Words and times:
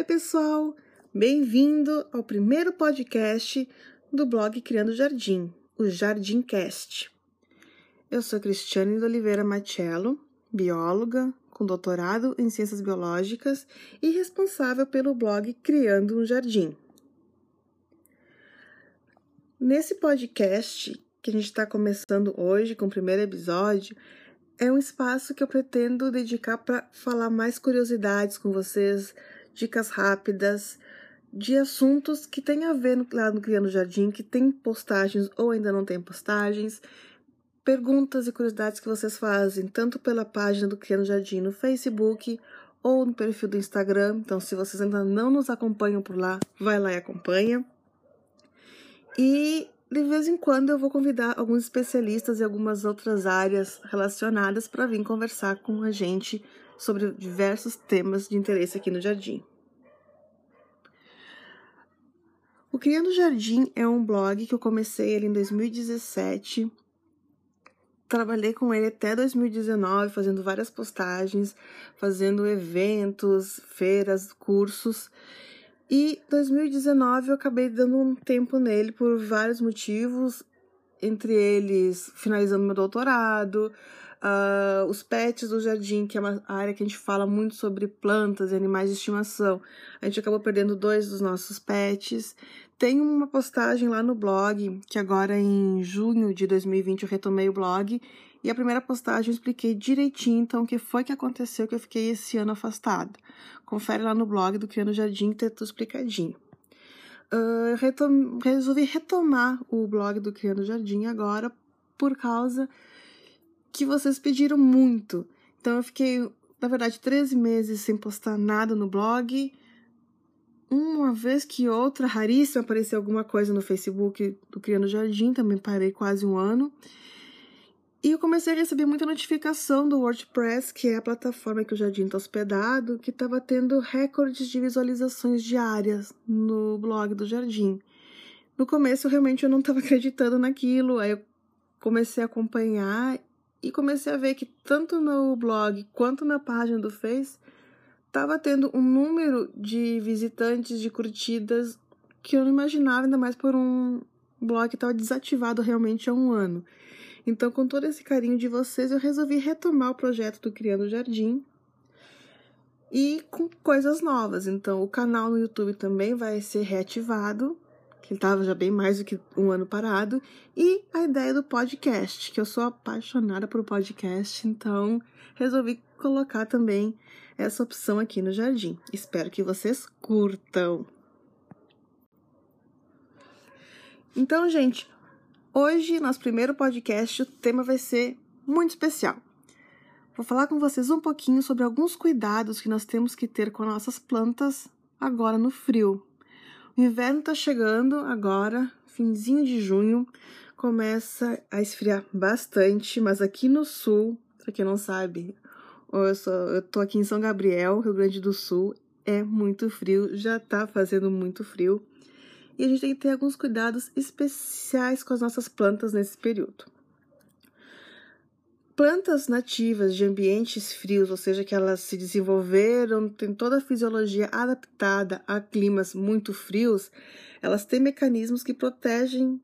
Oi, 0.00 0.04
pessoal! 0.04 0.74
Bem-vindo 1.12 2.06
ao 2.10 2.24
primeiro 2.24 2.72
podcast 2.72 3.68
do 4.10 4.24
blog 4.24 4.58
Criando 4.62 4.94
Jardim, 4.94 5.52
o 5.76 5.90
Jardimcast. 5.90 7.10
Eu 8.10 8.22
sou 8.22 8.40
Cristiane 8.40 8.96
de 8.96 9.04
Oliveira 9.04 9.44
Machello, 9.44 10.18
bióloga 10.50 11.30
com 11.50 11.66
doutorado 11.66 12.34
em 12.38 12.48
ciências 12.48 12.80
biológicas 12.80 13.66
e 14.00 14.08
responsável 14.08 14.86
pelo 14.86 15.14
blog 15.14 15.52
Criando 15.62 16.18
um 16.18 16.24
Jardim. 16.24 16.74
Nesse 19.60 19.96
podcast 19.96 20.98
que 21.20 21.28
a 21.28 21.34
gente 21.34 21.44
está 21.44 21.66
começando 21.66 22.32
hoje 22.40 22.74
com 22.74 22.86
o 22.86 22.90
primeiro 22.90 23.20
episódio, 23.20 23.94
é 24.58 24.72
um 24.72 24.78
espaço 24.78 25.34
que 25.34 25.42
eu 25.42 25.46
pretendo 25.46 26.10
dedicar 26.10 26.56
para 26.56 26.88
falar 26.90 27.28
mais 27.28 27.58
curiosidades 27.58 28.36
com 28.36 28.50
vocês, 28.50 29.14
dicas 29.60 29.90
rápidas 29.90 30.78
de 31.32 31.56
assuntos 31.56 32.26
que 32.26 32.40
tem 32.40 32.64
a 32.64 32.72
ver 32.72 33.06
lá 33.12 33.30
no 33.30 33.40
Criando 33.40 33.68
Jardim, 33.68 34.10
que 34.10 34.22
tem 34.22 34.50
postagens 34.50 35.30
ou 35.36 35.50
ainda 35.50 35.70
não 35.70 35.84
tem 35.84 36.00
postagens, 36.00 36.80
perguntas 37.64 38.26
e 38.26 38.32
curiosidades 38.32 38.80
que 38.80 38.88
vocês 38.88 39.16
fazem, 39.16 39.68
tanto 39.68 39.98
pela 39.98 40.24
página 40.24 40.66
do 40.66 40.76
Criando 40.76 41.04
Jardim 41.04 41.40
no 41.40 41.52
Facebook 41.52 42.40
ou 42.82 43.04
no 43.04 43.12
perfil 43.12 43.50
do 43.50 43.58
Instagram. 43.58 44.16
Então, 44.24 44.40
se 44.40 44.54
vocês 44.54 44.80
ainda 44.80 45.04
não 45.04 45.30
nos 45.30 45.50
acompanham 45.50 46.02
por 46.02 46.16
lá, 46.16 46.40
vai 46.58 46.80
lá 46.80 46.92
e 46.92 46.96
acompanha. 46.96 47.64
E 49.18 49.68
de 49.90 50.02
vez 50.04 50.26
em 50.26 50.36
quando 50.36 50.70
eu 50.70 50.78
vou 50.78 50.90
convidar 50.90 51.38
alguns 51.38 51.64
especialistas 51.64 52.40
e 52.40 52.44
algumas 52.44 52.84
outras 52.84 53.26
áreas 53.26 53.80
relacionadas 53.84 54.66
para 54.66 54.86
vir 54.86 55.04
conversar 55.04 55.56
com 55.56 55.82
a 55.82 55.90
gente 55.90 56.42
sobre 56.80 57.12
diversos 57.12 57.76
temas 57.76 58.26
de 58.26 58.36
interesse 58.36 58.78
aqui 58.78 58.90
no 58.90 59.02
jardim. 59.02 59.44
O 62.69 62.69
Criando 62.80 63.12
Jardim 63.12 63.70
é 63.76 63.86
um 63.86 64.02
blog 64.02 64.46
que 64.46 64.54
eu 64.54 64.58
comecei 64.58 65.10
ele 65.10 65.26
em 65.26 65.32
2017. 65.34 66.72
Trabalhei 68.08 68.54
com 68.54 68.72
ele 68.72 68.86
até 68.86 69.14
2019, 69.14 70.10
fazendo 70.10 70.42
várias 70.42 70.70
postagens, 70.70 71.54
fazendo 71.94 72.46
eventos, 72.46 73.60
feiras, 73.66 74.32
cursos. 74.32 75.10
E 75.90 76.22
2019 76.30 77.28
eu 77.28 77.34
acabei 77.34 77.68
dando 77.68 77.98
um 77.98 78.14
tempo 78.14 78.58
nele 78.58 78.92
por 78.92 79.18
vários 79.18 79.60
motivos, 79.60 80.42
entre 81.02 81.34
eles 81.34 82.10
finalizando 82.14 82.64
meu 82.64 82.74
doutorado, 82.74 83.70
uh, 84.22 84.88
os 84.88 85.02
pets 85.02 85.48
do 85.48 85.60
jardim, 85.60 86.06
que 86.06 86.16
é 86.16 86.20
uma 86.20 86.42
área 86.46 86.74
que 86.74 86.82
a 86.82 86.86
gente 86.86 86.98
fala 86.98 87.26
muito 87.26 87.54
sobre 87.54 87.86
plantas 87.86 88.52
e 88.52 88.54
animais 88.54 88.90
de 88.90 88.96
estimação. 88.96 89.60
A 90.00 90.06
gente 90.06 90.20
acabou 90.20 90.40
perdendo 90.40 90.76
dois 90.76 91.08
dos 91.08 91.20
nossos 91.20 91.58
pets. 91.58 92.36
Tem 92.78 93.00
uma 93.00 93.26
postagem 93.26 93.88
lá 93.88 94.02
no 94.02 94.14
blog, 94.14 94.80
que 94.86 94.98
agora 94.98 95.38
em 95.38 95.82
junho 95.82 96.34
de 96.34 96.46
2020 96.46 97.02
eu 97.02 97.08
retomei 97.08 97.48
o 97.48 97.52
blog, 97.52 98.00
e 98.42 98.50
a 98.50 98.54
primeira 98.54 98.80
postagem 98.80 99.28
eu 99.28 99.34
expliquei 99.34 99.74
direitinho, 99.74 100.40
então, 100.42 100.62
o 100.62 100.66
que 100.66 100.78
foi 100.78 101.04
que 101.04 101.12
aconteceu 101.12 101.68
que 101.68 101.74
eu 101.74 101.80
fiquei 101.80 102.10
esse 102.10 102.38
ano 102.38 102.52
afastada. 102.52 103.10
Confere 103.66 104.02
lá 104.02 104.14
no 104.14 104.24
blog 104.24 104.56
do 104.56 104.66
Criando 104.66 104.94
Jardim, 104.94 105.30
que 105.30 105.44
tá 105.44 105.50
tudo 105.50 105.66
explicadinho. 105.66 106.34
Uh, 107.32 107.76
retom 107.76 108.38
resolvi 108.42 108.82
retomar 108.82 109.60
o 109.68 109.86
blog 109.86 110.18
do 110.18 110.32
Criando 110.32 110.64
Jardim 110.64 111.04
agora 111.04 111.52
por 111.96 112.16
causa 112.16 112.68
que 113.72 113.84
vocês 113.84 114.18
pediram 114.18 114.58
muito. 114.58 115.26
Então 115.60 115.76
eu 115.76 115.82
fiquei, 115.82 116.28
na 116.60 116.68
verdade, 116.68 116.98
13 116.98 117.36
meses 117.36 117.80
sem 117.80 117.96
postar 117.96 118.38
nada 118.38 118.74
no 118.74 118.88
blog. 118.88 119.52
Uma 120.70 121.12
vez 121.12 121.44
que 121.44 121.68
outra, 121.68 122.06
raríssima, 122.06 122.62
apareceu 122.62 122.98
alguma 122.98 123.24
coisa 123.24 123.52
no 123.52 123.60
Facebook 123.60 124.36
do 124.50 124.60
Criando 124.60 124.86
Jardim, 124.86 125.32
também 125.32 125.58
parei 125.58 125.90
quase 125.90 126.24
um 126.24 126.36
ano. 126.36 126.72
E 128.02 128.12
eu 128.12 128.18
comecei 128.18 128.54
a 128.54 128.56
receber 128.56 128.86
muita 128.86 129.04
notificação 129.04 129.86
do 129.86 129.98
WordPress, 129.98 130.72
que 130.72 130.88
é 130.88 130.96
a 130.96 131.02
plataforma 131.02 131.62
que 131.64 131.74
o 131.74 131.76
Jardim 131.76 132.04
está 132.04 132.16
hospedado, 132.16 132.98
que 132.98 133.10
estava 133.10 133.38
tendo 133.42 133.78
recordes 133.78 134.48
de 134.48 134.58
visualizações 134.58 135.42
diárias 135.42 136.10
no 136.26 136.78
blog 136.78 137.14
do 137.14 137.26
Jardim. 137.26 137.78
No 138.56 138.64
começo, 138.64 139.06
realmente, 139.06 139.42
eu 139.42 139.50
não 139.50 139.58
estava 139.58 139.80
acreditando 139.80 140.38
naquilo, 140.38 140.98
aí 140.98 141.10
eu 141.10 141.20
comecei 141.78 142.22
a 142.22 142.26
acompanhar 142.26 143.18
e 143.62 143.70
comecei 143.70 144.12
a 144.12 144.16
ver 144.16 144.34
que 144.34 144.46
tanto 144.46 145.00
no 145.00 145.36
blog 145.36 145.86
quanto 145.92 146.24
na 146.24 146.38
página 146.38 146.78
do 146.78 146.90
Face 146.90 147.38
estava 148.06 148.38
tendo 148.38 148.70
um 148.74 148.82
número 148.82 149.50
de 149.54 150.00
visitantes, 150.00 150.80
de 150.80 150.90
curtidas 150.90 151.78
que 152.22 152.36
eu 152.36 152.42
não 152.42 152.50
imaginava, 152.50 153.06
ainda 153.06 153.18
mais 153.18 153.36
por 153.36 153.54
um 153.54 154.00
blog 154.40 154.68
que 154.68 154.76
estava 154.76 154.94
desativado 154.94 155.62
realmente 155.62 156.08
há 156.08 156.14
um 156.14 156.32
ano. 156.32 156.64
Então, 157.26 157.50
com 157.50 157.66
todo 157.66 157.84
esse 157.84 158.02
carinho 158.02 158.38
de 158.38 158.48
vocês, 158.48 158.90
eu 158.90 158.98
resolvi 158.98 159.36
retomar 159.36 159.90
o 159.90 159.94
projeto 159.94 160.40
do 160.40 160.52
Criando 160.52 160.88
Jardim 160.88 161.44
e 162.90 163.22
com 163.30 163.48
coisas 163.62 164.00
novas. 164.00 164.46
Então, 164.46 164.82
o 164.82 164.88
canal 164.88 165.30
no 165.30 165.38
YouTube 165.38 165.74
também 165.74 166.14
vai 166.14 166.40
ser 166.40 166.62
reativado, 166.62 167.56
ele 168.10 168.18
estava 168.18 168.44
já 168.44 168.54
bem 168.54 168.70
mais 168.70 168.98
do 168.98 169.04
que 169.04 169.18
um 169.36 169.50
ano 169.50 169.64
parado, 169.64 170.20
e 170.56 170.82
a 170.92 171.04
ideia 171.04 171.32
do 171.32 171.42
podcast, 171.42 172.30
que 172.32 172.40
eu 172.40 172.44
sou 172.44 172.64
apaixonada 172.64 173.46
por 173.46 173.64
podcast, 173.64 174.46
então 174.46 175.00
resolvi 175.36 175.80
colocar 175.96 176.44
também 176.44 176.98
essa 177.38 177.62
opção 177.62 177.98
aqui 177.98 178.20
no 178.20 178.32
jardim. 178.32 178.78
Espero 178.92 179.30
que 179.30 179.42
vocês 179.42 179.86
curtam. 180.00 180.84
Então, 184.14 184.50
gente, 184.50 184.90
Hoje, 185.52 185.98
nosso 185.98 186.20
primeiro 186.20 186.54
podcast, 186.54 187.22
o 187.22 187.26
tema 187.26 187.64
vai 187.64 187.76
ser 187.76 188.16
muito 188.46 188.70
especial. 188.70 189.16
Vou 190.16 190.24
falar 190.24 190.46
com 190.46 190.60
vocês 190.60 190.90
um 190.90 191.00
pouquinho 191.00 191.42
sobre 191.42 191.64
alguns 191.64 191.96
cuidados 191.96 192.60
que 192.60 192.68
nós 192.68 192.84
temos 192.84 193.16
que 193.16 193.26
ter 193.26 193.50
com 193.50 193.64
nossas 193.64 193.98
plantas 193.98 194.68
agora 195.00 195.36
no 195.36 195.50
frio. 195.50 196.06
Inverno 196.82 197.18
está 197.18 197.34
chegando 197.34 197.96
agora, 197.96 198.72
finzinho 198.86 199.44
de 199.44 199.60
junho, 199.60 200.06
começa 200.56 201.38
a 201.50 201.60
esfriar 201.60 202.02
bastante, 202.10 202.98
mas 203.02 203.20
aqui 203.20 203.50
no 203.50 203.66
sul, 203.66 204.16
para 204.38 204.50
quem 204.50 204.64
não 204.64 204.78
sabe, 204.78 205.36
eu, 205.92 206.14
sou, 206.14 206.32
eu 206.32 206.62
tô 206.62 206.80
aqui 206.80 206.96
em 206.96 207.04
São 207.04 207.20
Gabriel, 207.20 207.80
Rio 207.80 207.92
Grande 207.92 208.18
do 208.18 208.32
Sul, 208.32 208.74
é 209.04 209.22
muito 209.22 209.68
frio, 209.68 210.16
já 210.16 210.40
tá 210.40 210.66
fazendo 210.66 211.10
muito 211.10 211.44
frio 211.44 211.82
e 212.58 212.64
a 212.64 212.68
gente 212.68 212.80
tem 212.80 212.94
que 212.94 213.02
ter 213.02 213.10
alguns 213.10 213.36
cuidados 213.36 213.90
especiais 213.94 215.02
com 215.02 215.12
as 215.12 215.20
nossas 215.20 215.48
plantas 215.48 215.92
nesse 215.92 216.16
período. 216.16 216.64
Plantas 218.80 219.28
nativas 219.28 219.94
de 219.94 220.06
ambientes 220.06 220.72
frios, 220.72 221.10
ou 221.10 221.16
seja, 221.18 221.44
que 221.44 221.54
elas 221.54 221.80
se 221.80 221.98
desenvolveram, 221.98 223.10
têm 223.10 223.34
toda 223.34 223.58
a 223.58 223.60
fisiologia 223.60 224.26
adaptada 224.32 225.22
a 225.26 225.38
climas 225.38 225.94
muito 225.94 226.32
frios, 226.32 226.90
elas 227.42 227.66
têm 227.66 227.78
mecanismos 227.78 228.42
que 228.42 228.54
protegem 228.54 229.38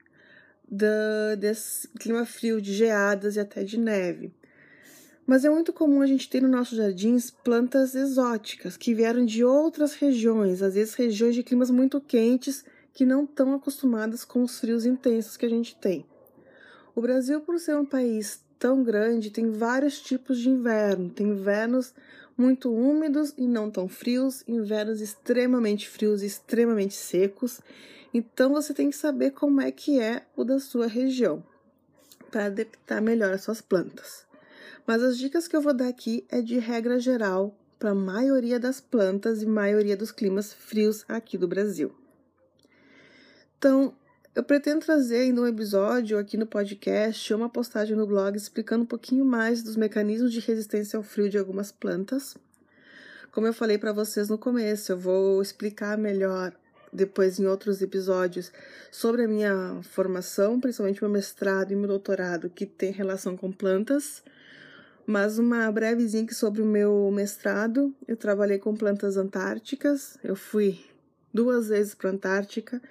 da, 0.66 1.34
desse 1.34 1.86
clima 1.88 2.24
frio, 2.24 2.62
de 2.62 2.72
geadas 2.72 3.36
e 3.36 3.40
até 3.40 3.62
de 3.62 3.78
neve. 3.78 4.32
Mas 5.26 5.44
é 5.44 5.50
muito 5.50 5.70
comum 5.70 6.00
a 6.00 6.06
gente 6.06 6.30
ter 6.30 6.40
nos 6.40 6.50
nossos 6.50 6.78
jardins 6.78 7.30
plantas 7.30 7.94
exóticas 7.94 8.74
que 8.74 8.94
vieram 8.94 9.22
de 9.22 9.44
outras 9.44 9.92
regiões, 9.92 10.62
às 10.62 10.76
vezes 10.76 10.94
regiões 10.94 11.34
de 11.34 11.42
climas 11.42 11.70
muito 11.70 12.00
quentes 12.00 12.64
que 12.90 13.04
não 13.04 13.24
estão 13.24 13.52
acostumadas 13.52 14.24
com 14.24 14.42
os 14.42 14.58
frios 14.58 14.86
intensos 14.86 15.36
que 15.36 15.44
a 15.44 15.50
gente 15.50 15.76
tem. 15.76 16.06
O 16.94 17.02
Brasil, 17.02 17.42
por 17.42 17.60
ser 17.60 17.76
um 17.76 17.84
país 17.84 18.45
tão 18.66 18.82
grande, 18.82 19.30
tem 19.30 19.52
vários 19.52 20.00
tipos 20.00 20.40
de 20.40 20.50
inverno. 20.50 21.08
Tem 21.08 21.28
invernos 21.28 21.94
muito 22.36 22.68
úmidos 22.74 23.32
e 23.38 23.46
não 23.46 23.70
tão 23.70 23.86
frios, 23.86 24.42
invernos 24.48 25.00
extremamente 25.00 25.88
frios 25.88 26.20
e 26.20 26.26
extremamente 26.26 26.94
secos. 26.94 27.60
Então 28.12 28.52
você 28.52 28.74
tem 28.74 28.90
que 28.90 28.96
saber 28.96 29.30
como 29.30 29.60
é 29.60 29.70
que 29.70 30.00
é 30.00 30.26
o 30.34 30.42
da 30.42 30.58
sua 30.58 30.88
região 30.88 31.44
para 32.28 32.46
adaptar 32.46 33.00
melhor 33.00 33.32
as 33.32 33.42
suas 33.42 33.60
plantas. 33.60 34.26
Mas 34.84 35.00
as 35.00 35.16
dicas 35.16 35.46
que 35.46 35.54
eu 35.54 35.62
vou 35.62 35.72
dar 35.72 35.86
aqui 35.86 36.24
é 36.28 36.42
de 36.42 36.58
regra 36.58 36.98
geral 36.98 37.56
para 37.78 37.90
a 37.90 37.94
maioria 37.94 38.58
das 38.58 38.80
plantas 38.80 39.42
e 39.42 39.46
maioria 39.46 39.96
dos 39.96 40.10
climas 40.10 40.52
frios 40.52 41.04
aqui 41.08 41.38
do 41.38 41.46
Brasil. 41.46 41.94
Então, 43.56 43.94
eu 44.36 44.44
pretendo 44.44 44.84
trazer 44.84 45.20
ainda 45.20 45.40
um 45.40 45.46
episódio 45.46 46.18
aqui 46.18 46.36
no 46.36 46.46
podcast 46.46 47.32
ou 47.32 47.40
uma 47.40 47.48
postagem 47.48 47.96
no 47.96 48.06
blog 48.06 48.36
explicando 48.36 48.82
um 48.82 48.86
pouquinho 48.86 49.24
mais 49.24 49.62
dos 49.62 49.76
mecanismos 49.76 50.30
de 50.30 50.40
resistência 50.40 50.98
ao 50.98 51.02
frio 51.02 51.30
de 51.30 51.38
algumas 51.38 51.72
plantas. 51.72 52.36
Como 53.32 53.46
eu 53.46 53.54
falei 53.54 53.78
para 53.78 53.94
vocês 53.94 54.28
no 54.28 54.36
começo, 54.36 54.92
eu 54.92 54.98
vou 54.98 55.40
explicar 55.40 55.96
melhor 55.96 56.52
depois 56.92 57.38
em 57.38 57.46
outros 57.46 57.80
episódios 57.80 58.52
sobre 58.92 59.24
a 59.24 59.28
minha 59.28 59.80
formação, 59.82 60.60
principalmente 60.60 61.02
meu 61.02 61.10
mestrado 61.10 61.72
e 61.72 61.76
meu 61.76 61.88
doutorado, 61.88 62.50
que 62.50 62.66
tem 62.66 62.92
relação 62.92 63.38
com 63.38 63.50
plantas. 63.50 64.22
Mas 65.06 65.38
uma 65.38 65.72
brevezinha 65.72 66.30
sobre 66.34 66.60
o 66.60 66.66
meu 66.66 67.10
mestrado. 67.10 67.94
Eu 68.06 68.18
trabalhei 68.18 68.58
com 68.58 68.76
plantas 68.76 69.16
antárticas. 69.16 70.18
Eu 70.22 70.36
fui 70.36 70.78
duas 71.32 71.68
vezes 71.68 71.94
para 71.94 72.10
a 72.10 72.12
Antártica 72.12 72.82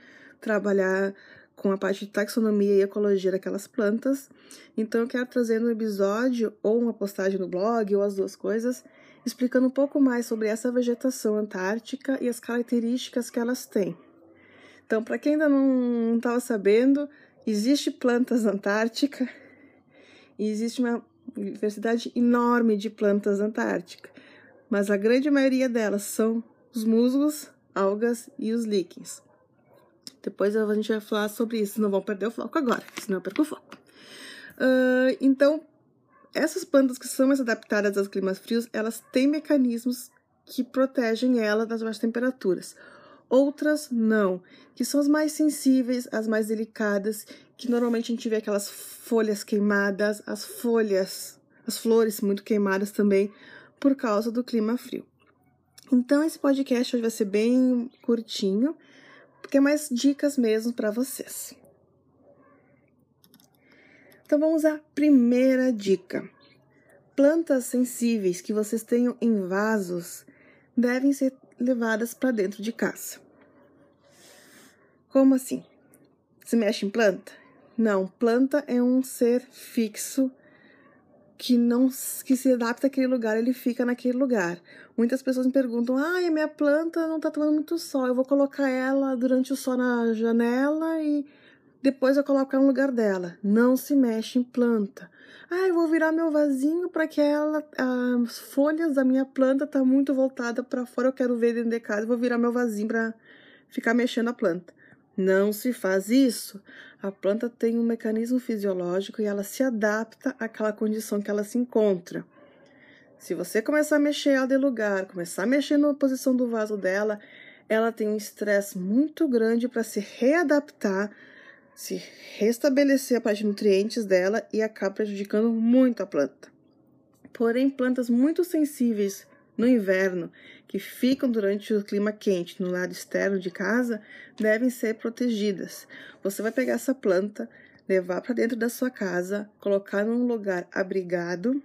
trabalhar 0.45 1.11
com 1.55 1.71
a 1.71 1.77
parte 1.77 2.05
de 2.05 2.11
taxonomia 2.11 2.75
e 2.75 2.81
ecologia 2.83 3.31
daquelas 3.31 3.65
plantas. 3.65 4.29
Então 4.77 5.01
eu 5.01 5.07
quero 5.07 5.25
trazer 5.25 5.59
um 5.59 5.71
episódio 5.71 6.53
ou 6.61 6.79
uma 6.79 6.93
postagem 6.93 7.39
no 7.39 7.47
blog 7.47 7.95
ou 7.95 8.03
as 8.03 8.15
duas 8.15 8.35
coisas, 8.35 8.83
explicando 9.25 9.65
um 9.65 9.71
pouco 9.71 9.99
mais 9.99 10.27
sobre 10.27 10.47
essa 10.47 10.71
vegetação 10.71 11.35
antártica 11.35 12.19
e 12.21 12.29
as 12.29 12.39
características 12.39 13.31
que 13.31 13.39
elas 13.39 13.65
têm. 13.65 13.97
Então, 14.85 15.03
para 15.03 15.17
quem 15.17 15.33
ainda 15.33 15.49
não 15.49 16.17
estava 16.17 16.39
sabendo, 16.39 17.09
existe 17.47 17.89
plantas 17.89 18.45
antártica 18.45 19.27
e 20.37 20.47
existe 20.47 20.79
uma 20.79 21.03
diversidade 21.35 22.11
enorme 22.15 22.77
de 22.77 22.91
plantas 22.91 23.39
antárticas, 23.39 24.11
mas 24.69 24.91
a 24.91 24.97
grande 24.97 25.31
maioria 25.31 25.67
delas 25.67 26.03
são 26.03 26.43
os 26.71 26.83
musgos, 26.83 27.49
algas 27.73 28.29
e 28.37 28.53
os 28.53 28.63
líquens. 28.63 29.25
Depois 30.25 30.55
a 30.55 30.73
gente 30.73 30.89
vai 30.89 30.99
falar 30.99 31.29
sobre 31.29 31.59
isso, 31.59 31.79
não 31.79 31.91
vão 31.91 32.01
perder 32.01 32.25
o 32.25 32.31
foco 32.31 32.57
agora, 32.57 32.81
senão 32.99 33.19
eu 33.19 33.21
perco 33.21 33.43
o 33.43 33.45
foco. 33.45 33.77
Uh, 34.57 35.15
então, 35.21 35.61
essas 36.33 36.65
plantas 36.65 36.97
que 36.97 37.07
são 37.07 37.27
mais 37.27 37.39
adaptadas 37.39 37.95
aos 37.95 38.07
climas 38.07 38.39
frios, 38.39 38.67
elas 38.73 39.03
têm 39.11 39.27
mecanismos 39.27 40.09
que 40.43 40.63
protegem 40.63 41.39
ela 41.39 41.63
das 41.63 41.83
baixas 41.83 41.99
temperaturas. 41.99 42.75
Outras 43.29 43.89
não, 43.91 44.41
que 44.73 44.83
são 44.83 44.99
as 44.99 45.07
mais 45.07 45.31
sensíveis, 45.31 46.07
as 46.11 46.27
mais 46.27 46.47
delicadas, 46.47 47.27
que 47.55 47.69
normalmente 47.69 48.11
a 48.11 48.15
gente 48.15 48.27
vê 48.27 48.37
aquelas 48.37 48.67
folhas 48.67 49.43
queimadas, 49.43 50.23
as 50.25 50.43
folhas, 50.43 51.39
as 51.67 51.77
flores 51.77 52.19
muito 52.19 52.43
queimadas 52.43 52.91
também, 52.91 53.31
por 53.79 53.95
causa 53.95 54.31
do 54.31 54.43
clima 54.43 54.75
frio. 54.75 55.05
Então, 55.91 56.23
esse 56.23 56.39
podcast 56.39 56.95
hoje 56.95 57.01
vai 57.03 57.11
ser 57.11 57.25
bem 57.25 57.91
curtinho, 58.01 58.75
porque 59.45 59.57
é 59.57 59.61
mais 59.61 59.89
dicas 59.91 60.39
mesmo 60.39 60.73
para 60.73 60.89
vocês. 60.89 61.53
Então, 64.25 64.39
vamos 64.39 64.65
à 64.65 64.79
primeira 64.95 65.71
dica. 65.71 66.27
Plantas 67.15 67.65
sensíveis 67.65 68.41
que 68.41 68.51
vocês 68.51 68.81
tenham 68.81 69.15
em 69.21 69.47
vasos 69.47 70.25
devem 70.75 71.13
ser 71.13 71.31
levadas 71.59 72.11
para 72.15 72.31
dentro 72.31 72.63
de 72.63 72.73
casa. 72.73 73.19
Como 75.09 75.35
assim? 75.35 75.63
Se 76.43 76.55
mexe 76.55 76.83
em 76.83 76.89
planta? 76.89 77.31
Não, 77.77 78.07
planta 78.07 78.63
é 78.65 78.81
um 78.81 79.03
ser 79.03 79.41
fixo 79.51 80.31
que 81.37 81.57
não 81.57 81.89
que 82.23 82.35
se 82.35 82.51
adapta 82.51 82.87
àquele 82.87 83.07
lugar, 83.07 83.37
ele 83.37 83.53
fica 83.53 83.85
naquele 83.85 84.17
lugar. 84.17 84.59
Muitas 84.97 85.21
pessoas 85.21 85.45
me 85.45 85.51
perguntam: 85.51 85.97
"Ah, 85.97 86.17
a 86.25 86.31
minha 86.31 86.47
planta 86.47 87.07
não 87.07 87.17
está 87.17 87.29
tomando 87.31 87.53
muito 87.53 87.77
sol. 87.77 88.07
Eu 88.07 88.15
vou 88.15 88.25
colocar 88.25 88.69
ela 88.69 89.15
durante 89.15 89.51
o 89.53 89.55
sol 89.55 89.77
na 89.77 90.13
janela 90.13 91.01
e 91.01 91.25
depois 91.81 92.17
eu 92.17 92.23
coloco 92.23 92.55
ela 92.55 92.63
no 92.63 92.69
lugar 92.69 92.91
dela". 92.91 93.37
Não 93.43 93.75
se 93.75 93.95
mexe 93.95 94.39
em 94.39 94.43
planta. 94.43 95.09
Ah, 95.49 95.67
eu 95.67 95.73
vou 95.73 95.87
virar 95.87 96.11
meu 96.11 96.31
vasinho 96.31 96.89
para 96.89 97.07
que 97.07 97.21
ela 97.21 97.63
as 97.77 98.39
folhas 98.39 98.95
da 98.95 99.03
minha 99.03 99.25
planta 99.25 99.67
tá 99.67 99.83
muito 99.83 100.13
voltada 100.13 100.63
para 100.63 100.85
fora, 100.85 101.09
eu 101.09 101.13
quero 101.13 101.37
ver 101.37 101.53
dentro 101.53 101.69
de 101.69 101.79
casa, 101.79 102.01
eu 102.01 102.07
vou 102.07 102.17
virar 102.17 102.37
meu 102.37 102.51
vasinho 102.51 102.87
para 102.87 103.13
ficar 103.69 103.93
mexendo 103.93 104.29
a 104.29 104.33
planta. 104.33 104.73
Não 105.17 105.53
se 105.53 105.71
faz 105.71 106.09
isso. 106.09 106.61
A 107.05 107.11
planta 107.11 107.47
tem 107.47 107.77
um 107.77 107.83
mecanismo 107.83 108.39
fisiológico 108.39 109.21
e 109.21 109.25
ela 109.25 109.43
se 109.43 109.61
adapta 109.61 110.35
àquela 110.39 110.73
condição 110.73 111.21
que 111.21 111.29
ela 111.29 111.43
se 111.43 111.55
encontra. 111.55 112.25
Se 113.19 113.35
você 113.35 113.61
começar 113.61 113.97
a 113.97 113.99
mexer 113.99 114.31
ela 114.31 114.47
de 114.47 114.57
lugar, 114.57 115.05
começar 115.05 115.43
a 115.43 115.45
mexer 115.45 115.77
na 115.77 115.93
posição 115.93 116.35
do 116.35 116.47
vaso 116.47 116.75
dela, 116.75 117.19
ela 117.69 117.91
tem 117.91 118.07
um 118.07 118.17
estresse 118.17 118.79
muito 118.79 119.27
grande 119.27 119.67
para 119.67 119.83
se 119.83 119.99
readaptar, 119.99 121.11
se 121.75 122.01
restabelecer 122.39 123.19
a 123.19 123.21
parte 123.21 123.41
de 123.41 123.45
nutrientes 123.45 124.03
dela 124.03 124.41
e 124.51 124.63
acaba 124.63 124.95
prejudicando 124.95 125.51
muito 125.51 126.01
a 126.01 126.07
planta. 126.07 126.51
Porém, 127.31 127.69
plantas 127.69 128.09
muito 128.09 128.43
sensíveis 128.43 129.27
no 129.57 129.67
inverno, 129.67 130.31
que 130.67 130.79
ficam 130.79 131.29
durante 131.29 131.73
o 131.73 131.83
clima 131.83 132.11
quente 132.11 132.61
no 132.61 132.69
lado 132.69 132.91
externo 132.91 133.39
de 133.39 133.49
casa, 133.49 134.01
devem 134.37 134.69
ser 134.69 134.95
protegidas. 134.95 135.87
Você 136.23 136.41
vai 136.41 136.51
pegar 136.51 136.73
essa 136.73 136.93
planta, 136.93 137.49
levar 137.87 138.21
para 138.21 138.33
dentro 138.33 138.57
da 138.57 138.69
sua 138.69 138.89
casa, 138.89 139.49
colocar 139.59 140.03
num 140.03 140.25
lugar 140.25 140.67
abrigado 140.71 141.61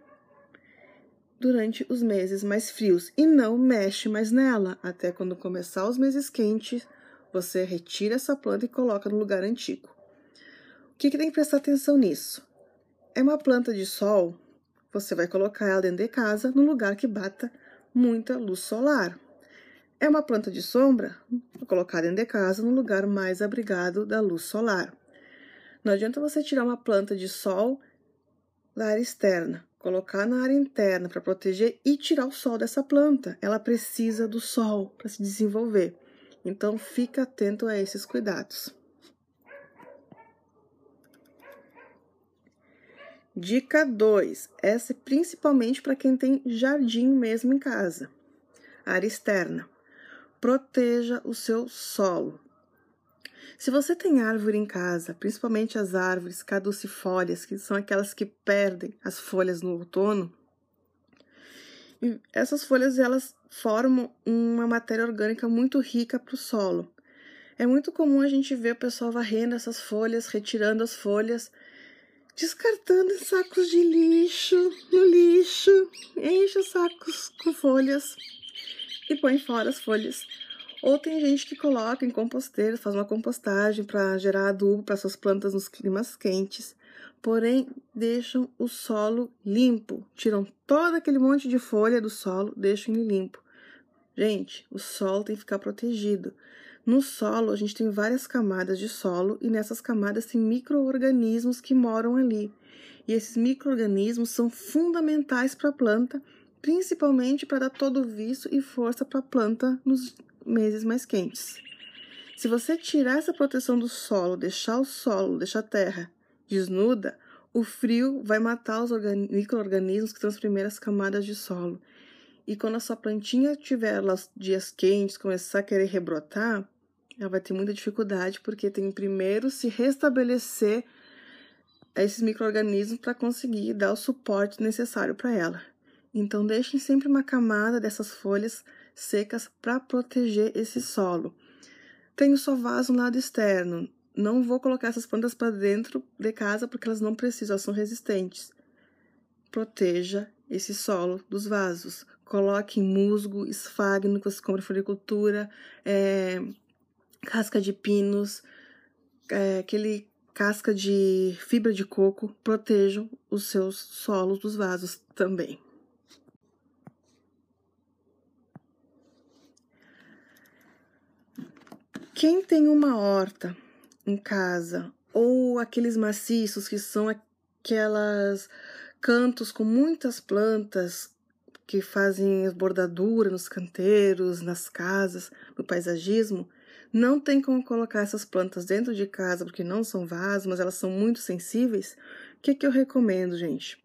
durante 1.38 1.86
os 1.88 2.02
meses 2.02 2.44
mais 2.44 2.70
frios 2.70 3.10
e 3.16 3.26
não 3.26 3.56
mexe 3.56 4.08
mais 4.08 4.30
nela 4.30 4.78
até 4.82 5.10
quando 5.10 5.34
começar 5.34 5.88
os 5.88 5.96
meses 5.96 6.28
quentes. 6.28 6.86
Você 7.32 7.64
retira 7.64 8.16
essa 8.16 8.36
planta 8.36 8.66
e 8.66 8.68
coloca 8.68 9.08
no 9.08 9.18
lugar 9.18 9.42
antigo. 9.42 9.88
O 10.92 10.98
que, 10.98 11.10
que 11.10 11.16
tem 11.16 11.28
que 11.28 11.34
prestar 11.34 11.56
atenção 11.56 11.96
nisso? 11.96 12.46
É 13.14 13.22
uma 13.22 13.38
planta 13.38 13.72
de 13.72 13.86
sol, 13.86 14.38
você 14.92 15.14
vai 15.14 15.28
colocar 15.28 15.68
ela 15.68 15.80
dentro 15.80 15.98
de 15.98 16.08
casa, 16.08 16.52
num 16.54 16.66
lugar 16.66 16.96
que 16.96 17.06
bata 17.06 17.50
muita 17.94 18.36
luz 18.36 18.60
solar. 18.60 19.18
É 19.98 20.08
uma 20.08 20.22
planta 20.22 20.50
de 20.50 20.62
sombra, 20.62 21.16
colocada 21.66 22.08
dentro 22.08 22.24
de 22.24 22.26
casa 22.26 22.62
no 22.62 22.70
lugar 22.70 23.06
mais 23.06 23.42
abrigado 23.42 24.06
da 24.06 24.20
luz 24.20 24.42
solar. 24.42 24.94
Não 25.84 25.92
adianta 25.92 26.20
você 26.20 26.42
tirar 26.42 26.64
uma 26.64 26.76
planta 26.76 27.16
de 27.16 27.28
sol 27.28 27.80
da 28.74 28.86
área 28.86 29.00
externa, 29.00 29.64
colocar 29.78 30.26
na 30.26 30.42
área 30.42 30.54
interna 30.54 31.08
para 31.08 31.20
proteger 31.20 31.78
e 31.84 31.96
tirar 31.96 32.26
o 32.26 32.32
sol 32.32 32.56
dessa 32.56 32.82
planta. 32.82 33.36
Ela 33.42 33.58
precisa 33.58 34.26
do 34.26 34.40
sol 34.40 34.94
para 34.96 35.08
se 35.08 35.22
desenvolver. 35.22 35.94
Então, 36.44 36.78
fica 36.78 37.22
atento 37.22 37.66
a 37.66 37.76
esses 37.76 38.06
cuidados. 38.06 38.74
Dica 43.36 43.86
2. 43.86 44.50
Essa 44.60 44.92
é 44.92 44.96
principalmente 45.04 45.80
para 45.80 45.94
quem 45.94 46.16
tem 46.16 46.42
jardim 46.44 47.06
mesmo 47.06 47.54
em 47.54 47.60
casa. 47.60 48.10
Área 48.84 49.06
externa. 49.06 49.68
Proteja 50.40 51.20
o 51.24 51.32
seu 51.32 51.68
solo. 51.68 52.40
Se 53.56 53.70
você 53.70 53.94
tem 53.94 54.20
árvore 54.20 54.58
em 54.58 54.66
casa, 54.66 55.14
principalmente 55.14 55.78
as 55.78 55.94
árvores 55.94 56.42
caducifólias, 56.42 57.44
que 57.44 57.56
são 57.56 57.76
aquelas 57.76 58.12
que 58.12 58.26
perdem 58.26 58.94
as 59.04 59.20
folhas 59.20 59.62
no 59.62 59.72
outono, 59.72 60.32
essas 62.32 62.64
folhas 62.64 62.98
elas 62.98 63.34
formam 63.48 64.12
uma 64.26 64.66
matéria 64.66 65.04
orgânica 65.04 65.48
muito 65.48 65.78
rica 65.78 66.18
para 66.18 66.34
o 66.34 66.38
solo. 66.38 66.92
É 67.56 67.66
muito 67.66 67.92
comum 67.92 68.22
a 68.22 68.28
gente 68.28 68.56
ver 68.56 68.72
o 68.72 68.76
pessoal 68.76 69.12
varrendo 69.12 69.54
essas 69.54 69.78
folhas, 69.78 70.26
retirando 70.26 70.82
as 70.82 70.94
folhas 70.94 71.52
descartando 72.36 73.18
sacos 73.18 73.68
de 73.68 73.82
lixo 73.82 74.56
no 74.92 75.04
lixo, 75.04 75.90
enche 76.16 76.58
os 76.58 76.70
sacos 76.70 77.32
com 77.42 77.52
folhas 77.52 78.16
e 79.08 79.16
põe 79.16 79.38
fora 79.38 79.70
as 79.70 79.80
folhas. 79.80 80.26
Ou 80.82 80.98
tem 80.98 81.20
gente 81.20 81.46
que 81.46 81.56
coloca 81.56 82.06
em 82.06 82.10
composteiro, 82.10 82.78
faz 82.78 82.94
uma 82.94 83.04
compostagem 83.04 83.84
para 83.84 84.16
gerar 84.16 84.48
adubo 84.48 84.82
para 84.82 84.96
suas 84.96 85.14
plantas 85.14 85.52
nos 85.52 85.68
climas 85.68 86.16
quentes, 86.16 86.74
porém 87.20 87.68
deixam 87.94 88.48
o 88.58 88.66
solo 88.66 89.30
limpo, 89.44 90.06
tiram 90.14 90.46
todo 90.66 90.94
aquele 90.94 91.18
monte 91.18 91.48
de 91.48 91.58
folha 91.58 92.00
do 92.00 92.08
solo, 92.08 92.54
deixam 92.56 92.94
ele 92.94 93.04
limpo. 93.04 93.42
Gente, 94.16 94.66
o 94.70 94.78
solo 94.78 95.24
tem 95.24 95.36
que 95.36 95.40
ficar 95.40 95.58
protegido. 95.58 96.32
No 96.90 97.00
solo, 97.00 97.52
a 97.52 97.56
gente 97.56 97.76
tem 97.76 97.88
várias 97.88 98.26
camadas 98.26 98.76
de 98.76 98.88
solo 98.88 99.38
e 99.40 99.48
nessas 99.48 99.80
camadas 99.80 100.26
tem 100.26 100.40
micro-organismos 100.40 101.60
que 101.60 101.72
moram 101.72 102.16
ali. 102.16 102.52
E 103.06 103.12
esses 103.12 103.36
micro-organismos 103.36 104.30
são 104.30 104.50
fundamentais 104.50 105.54
para 105.54 105.70
a 105.70 105.72
planta, 105.72 106.20
principalmente 106.60 107.46
para 107.46 107.60
dar 107.60 107.70
todo 107.70 108.00
o 108.00 108.04
viço 108.04 108.48
e 108.50 108.60
força 108.60 109.04
para 109.04 109.20
a 109.20 109.22
planta 109.22 109.80
nos 109.84 110.16
meses 110.44 110.82
mais 110.82 111.06
quentes. 111.06 111.62
Se 112.36 112.48
você 112.48 112.76
tirar 112.76 113.18
essa 113.18 113.32
proteção 113.32 113.78
do 113.78 113.88
solo, 113.88 114.36
deixar 114.36 114.80
o 114.80 114.84
solo, 114.84 115.38
deixar 115.38 115.60
a 115.60 115.62
terra 115.62 116.10
desnuda, 116.48 117.16
o 117.54 117.62
frio 117.62 118.20
vai 118.24 118.40
matar 118.40 118.82
os 118.82 118.90
micro-organismos 119.30 120.10
que 120.10 120.18
estão 120.18 120.28
nas 120.28 120.40
primeiras 120.40 120.76
camadas 120.80 121.24
de 121.24 121.36
solo. 121.36 121.80
E 122.48 122.56
quando 122.56 122.74
a 122.74 122.80
sua 122.80 122.96
plantinha 122.96 123.54
tiver 123.54 124.02
dias 124.36 124.74
quentes, 124.76 125.16
começar 125.16 125.60
a 125.60 125.62
querer 125.62 125.86
rebrotar, 125.86 126.68
ela 127.20 127.28
vai 127.28 127.40
ter 127.40 127.52
muita 127.52 127.74
dificuldade, 127.74 128.40
porque 128.40 128.70
tem 128.70 128.90
primeiro 128.90 129.50
se 129.50 129.68
restabelecer 129.68 130.84
esses 131.94 132.22
micro-organismos 132.22 132.98
para 132.98 133.14
conseguir 133.14 133.74
dar 133.74 133.92
o 133.92 133.96
suporte 133.96 134.62
necessário 134.62 135.14
para 135.14 135.32
ela. 135.32 135.62
Então, 136.14 136.46
deixem 136.46 136.80
sempre 136.80 137.08
uma 137.08 137.22
camada 137.22 137.78
dessas 137.78 138.10
folhas 138.10 138.64
secas 138.94 139.50
para 139.60 139.78
proteger 139.78 140.50
esse 140.56 140.80
solo. 140.80 141.34
Tenho 142.16 142.36
só 142.36 142.54
vaso 142.54 142.92
no 142.92 142.98
lado 142.98 143.18
externo. 143.18 143.88
Não 144.16 144.42
vou 144.42 144.58
colocar 144.58 144.88
essas 144.88 145.06
plantas 145.06 145.34
para 145.34 145.50
dentro 145.50 146.02
de 146.18 146.32
casa 146.32 146.66
porque 146.66 146.88
elas 146.88 147.00
não 147.00 147.14
precisam, 147.14 147.54
elas 147.54 147.62
são 147.62 147.72
resistentes. 147.72 148.50
Proteja 149.50 150.28
esse 150.48 150.74
solo 150.74 151.22
dos 151.28 151.46
vasos. 151.46 152.04
Coloque 152.24 152.80
musgo, 152.80 153.46
esfagno 153.46 154.20
você 154.22 154.40
compra 154.40 154.62
floricultura, 154.62 155.50
é, 155.84 156.40
casca 157.22 157.60
de 157.60 157.72
pinos, 157.72 158.42
é, 159.30 159.58
aquele 159.58 160.08
casca 160.34 160.74
de 160.74 161.36
fibra 161.40 161.72
de 161.72 161.84
coco, 161.84 162.34
protejam 162.42 163.10
os 163.30 163.48
seus 163.48 163.76
solos 163.78 164.38
dos 164.38 164.56
vasos 164.56 165.00
também. 165.14 165.60
Quem 172.14 172.42
tem 172.42 172.68
uma 172.68 172.98
horta 172.98 173.56
em 174.06 174.16
casa 174.16 174.92
ou 175.12 175.58
aqueles 175.58 175.96
maciços 175.96 176.68
que 176.68 176.78
são 176.78 177.08
aquelas 177.08 178.48
cantos 179.00 179.50
com 179.50 179.64
muitas 179.64 180.20
plantas 180.20 181.10
que 181.66 181.80
fazem 181.80 182.50
bordadura 182.50 183.30
nos 183.30 183.48
canteiros, 183.48 184.42
nas 184.42 184.68
casas, 184.68 185.30
no 185.56 185.64
paisagismo, 185.64 186.48
não 186.92 187.20
tem 187.20 187.40
como 187.40 187.64
colocar 187.64 188.00
essas 188.00 188.24
plantas 188.24 188.64
dentro 188.64 188.94
de 188.94 189.06
casa 189.06 189.44
porque 189.44 189.62
não 189.62 189.84
são 189.84 190.06
vasos, 190.06 190.46
mas 190.46 190.60
elas 190.60 190.74
são 190.74 190.90
muito 190.90 191.20
sensíveis. 191.20 191.96
O 192.36 192.40
que, 192.42 192.54
que 192.54 192.66
eu 192.66 192.70
recomendo, 192.70 193.36
gente? 193.36 193.78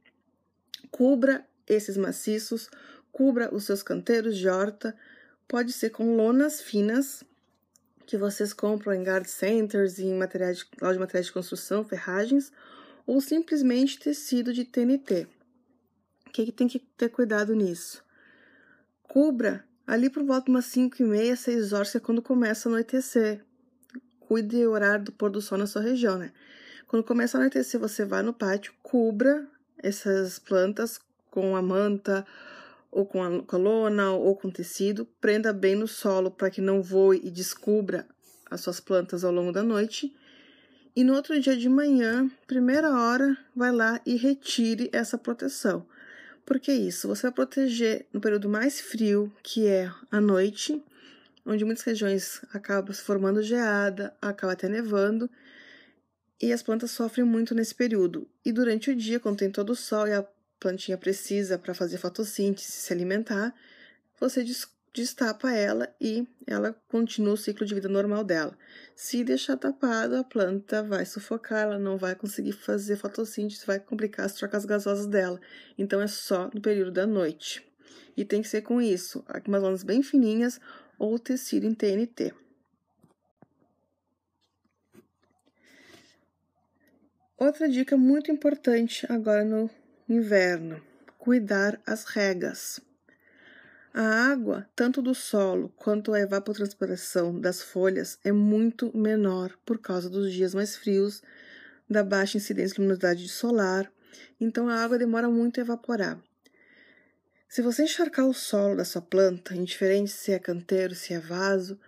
Cubra 0.90 1.46
esses 1.68 1.98
maciços, 1.98 2.70
cubra 3.12 3.54
os 3.54 3.66
seus 3.66 3.84
canteiros 3.84 4.38
de 4.38 4.48
horta, 4.48 4.96
pode 5.48 5.72
ser 5.72 5.92
com 5.92 6.16
lonas 6.16 6.62
finas 6.62 7.24
que 8.06 8.18
vocês 8.18 8.54
compram 8.54 8.94
em 8.94 9.04
garden 9.04 9.30
centers, 9.30 10.00
em 10.00 10.14
materiais 10.14 10.60
de, 10.60 10.66
de 10.66 11.00
materiais 11.00 11.26
de 11.26 11.32
construção, 11.32 11.84
ferragens, 11.84 12.52
ou 13.06 13.20
simplesmente 13.20 14.00
tecido 14.00 14.54
de 14.54 14.64
TNT. 14.64 15.28
O 16.28 16.32
que, 16.32 16.46
que 16.46 16.52
tem 16.52 16.68
que 16.68 16.80
ter 16.80 17.10
cuidado 17.10 17.56
nisso? 17.56 18.04
Cubra 19.04 19.66
ali 19.86 20.10
por 20.10 20.24
volta 20.24 20.46
de 20.46 20.52
umas 20.52 20.66
5 20.66 21.02
e 21.02 21.06
meia, 21.06 21.36
6 21.36 21.74
horas, 21.74 21.92
que 21.92 21.98
é 21.98 22.00
quando 22.00 22.22
começa 22.22 22.68
a 22.68 22.72
anoitecer. 22.72 23.44
Cuide 24.20 24.64
do 24.64 24.72
horário 24.72 25.06
do 25.06 25.12
pôr 25.12 25.30
do 25.30 25.42
sol 25.42 25.58
na 25.58 25.68
sua 25.68 25.82
região, 25.82 26.18
né? 26.18 26.32
Quando 26.88 27.04
começa 27.04 27.38
a 27.38 27.42
anoitecer, 27.42 27.80
você 27.80 28.06
vai 28.06 28.24
no 28.24 28.34
pátio, 28.34 28.74
cubra 28.82 29.48
essas 29.78 30.40
plantas 30.40 31.00
com 31.30 31.56
a 31.56 31.62
manta 31.62 32.26
ou 32.92 33.06
com 33.06 33.22
a, 33.22 33.44
com 33.44 33.56
a 33.56 33.60
lona 33.60 34.12
ou 34.12 34.36
com 34.36 34.50
tecido, 34.50 35.06
prenda 35.20 35.52
bem 35.52 35.76
no 35.76 35.88
solo 35.88 36.32
para 36.32 36.50
que 36.50 36.62
não 36.62 36.82
voe 36.82 37.20
e 37.24 37.30
descubra 37.30 38.08
as 38.50 38.62
suas 38.62 38.80
plantas 38.80 39.24
ao 39.24 39.32
longo 39.32 39.52
da 39.52 39.64
noite. 39.64 40.16
E 40.96 41.04
no 41.04 41.14
outro 41.14 41.40
dia 41.40 41.58
de 41.58 41.68
manhã, 41.68 42.32
primeira 42.48 42.90
hora, 42.90 43.38
vai 43.54 43.72
lá 43.72 44.00
e 44.06 44.16
retire 44.16 44.90
essa 44.94 45.18
proteção. 45.18 45.86
Porque 46.46 46.70
é 46.70 46.76
isso, 46.76 47.08
você 47.08 47.24
vai 47.24 47.32
proteger 47.32 48.06
no 48.14 48.22
período 48.22 48.48
mais 48.48 48.80
frio, 48.80 49.34
que 49.42 49.68
é 49.68 49.92
a 50.12 50.22
noite, 50.22 50.82
onde 51.46 51.66
muitas 51.66 51.84
regiões 51.84 52.42
acabam 52.54 52.94
se 52.94 53.02
formando 53.02 53.42
geada, 53.42 54.16
acaba 54.22 54.54
até 54.54 54.70
nevando, 54.70 55.30
e 56.42 56.54
as 56.54 56.62
plantas 56.62 56.92
sofrem 56.92 57.26
muito 57.26 57.56
nesse 57.56 57.74
período. 57.74 58.28
E 58.46 58.52
durante 58.52 58.92
o 58.92 58.96
dia, 58.96 59.20
quando 59.20 59.38
tem 59.38 59.50
todo 59.50 59.72
o 59.72 59.76
sol 59.76 60.08
e 60.08 60.14
a 60.14 60.26
plantinha 60.60 60.98
precisa 60.98 61.58
para 61.58 61.74
fazer 61.74 61.98
fotossíntese, 61.98 62.72
se 62.72 62.94
alimentar, 62.94 63.54
você 64.20 64.44
destapa 64.96 65.52
ela 65.52 65.94
e 66.00 66.26
ela 66.48 66.74
continua 66.88 67.34
o 67.34 67.38
ciclo 67.38 67.66
de 67.66 67.76
vida 67.76 67.90
normal 67.90 68.24
dela. 68.24 68.58
Se 68.96 69.26
deixar 69.26 69.58
tapado, 69.58 70.16
a 70.16 70.24
planta 70.24 70.82
vai 70.82 71.06
sufocar, 71.06 71.64
ela 71.64 71.78
não 71.78 71.98
vai 71.98 72.16
conseguir 72.16 72.54
fazer 72.54 72.96
fotossíntese, 72.96 73.66
vai 73.66 73.78
complicar 73.78 74.26
as 74.26 74.34
trocas 74.34 74.64
gasosas 74.64 75.06
dela. 75.06 75.40
Então 75.78 76.02
é 76.02 76.08
só 76.08 76.50
no 76.54 76.62
período 76.62 76.92
da 76.92 77.06
noite. 77.06 77.62
E 78.16 78.24
tem 78.24 78.42
que 78.42 78.48
ser 78.48 78.62
com 78.62 78.82
isso, 78.82 79.24
umas 79.46 79.62
lonas 79.62 79.84
bem 79.84 80.02
fininhas 80.02 80.62
ou 80.98 81.20
tecido 81.20 81.68
em 81.68 81.74
TNT. 81.74 82.34
Outra 87.38 87.68
dica 87.68 87.98
muito 87.98 88.32
importante 88.32 89.06
agora 89.12 89.44
no 89.44 89.70
inverno: 90.08 90.82
cuidar 91.18 91.82
as 91.86 92.06
regas. 92.06 92.80
A 93.98 94.30
água, 94.30 94.70
tanto 94.76 95.02
do 95.02 95.16
solo 95.16 95.70
quanto 95.70 96.12
a 96.12 96.20
evapotranspiração 96.20 97.40
das 97.40 97.62
folhas, 97.62 98.20
é 98.26 98.32
muito 98.34 98.92
menor 98.94 99.58
por 99.66 99.80
causa 99.80 100.10
dos 100.10 100.34
dias 100.34 100.54
mais 100.54 100.76
frios, 100.76 101.24
da 101.90 102.04
baixa 102.04 102.36
incidência 102.36 102.76
de 102.76 102.82
luminosidade 102.82 103.30
solar, 103.30 103.90
então 104.38 104.68
a 104.68 104.84
água 104.84 104.98
demora 104.98 105.30
muito 105.30 105.62
a 105.62 105.64
evaporar. 105.64 106.22
Se 107.48 107.62
você 107.62 107.84
encharcar 107.84 108.28
o 108.28 108.34
solo 108.34 108.76
da 108.76 108.84
sua 108.84 109.02
planta, 109.02 109.56
indiferente 109.56 110.12
se 110.12 110.34
é 110.34 110.40
canteiro, 110.40 110.94
se 110.94 111.14
é 111.14 111.20
vaso, 111.22 111.80